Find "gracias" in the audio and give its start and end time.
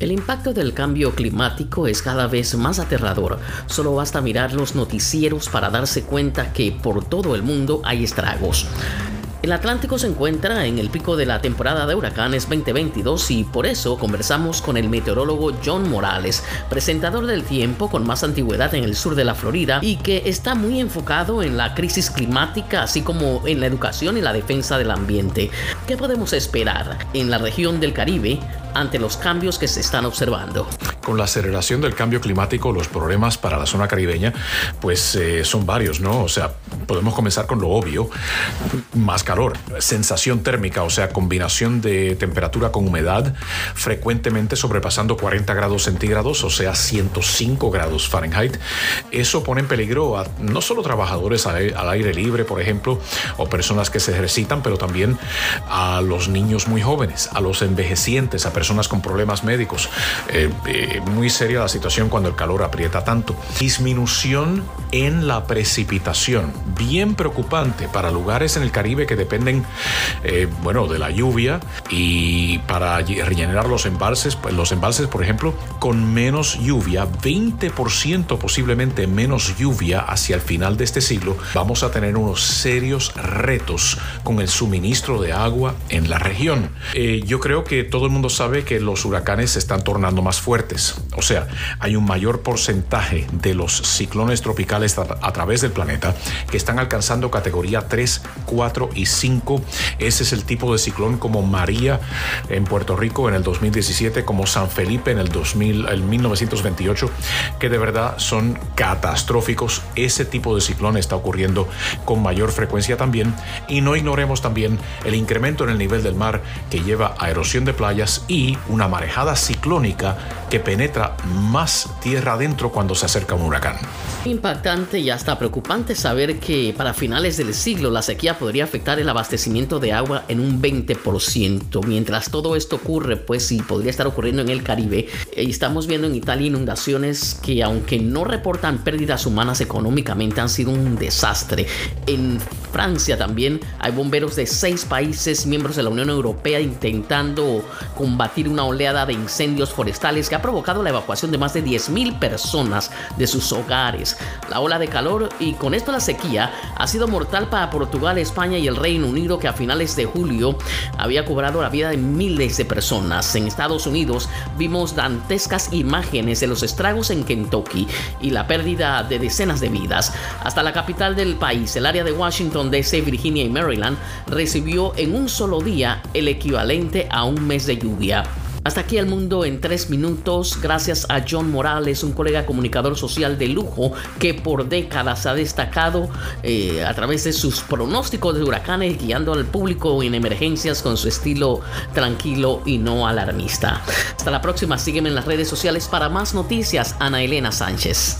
180.60-181.06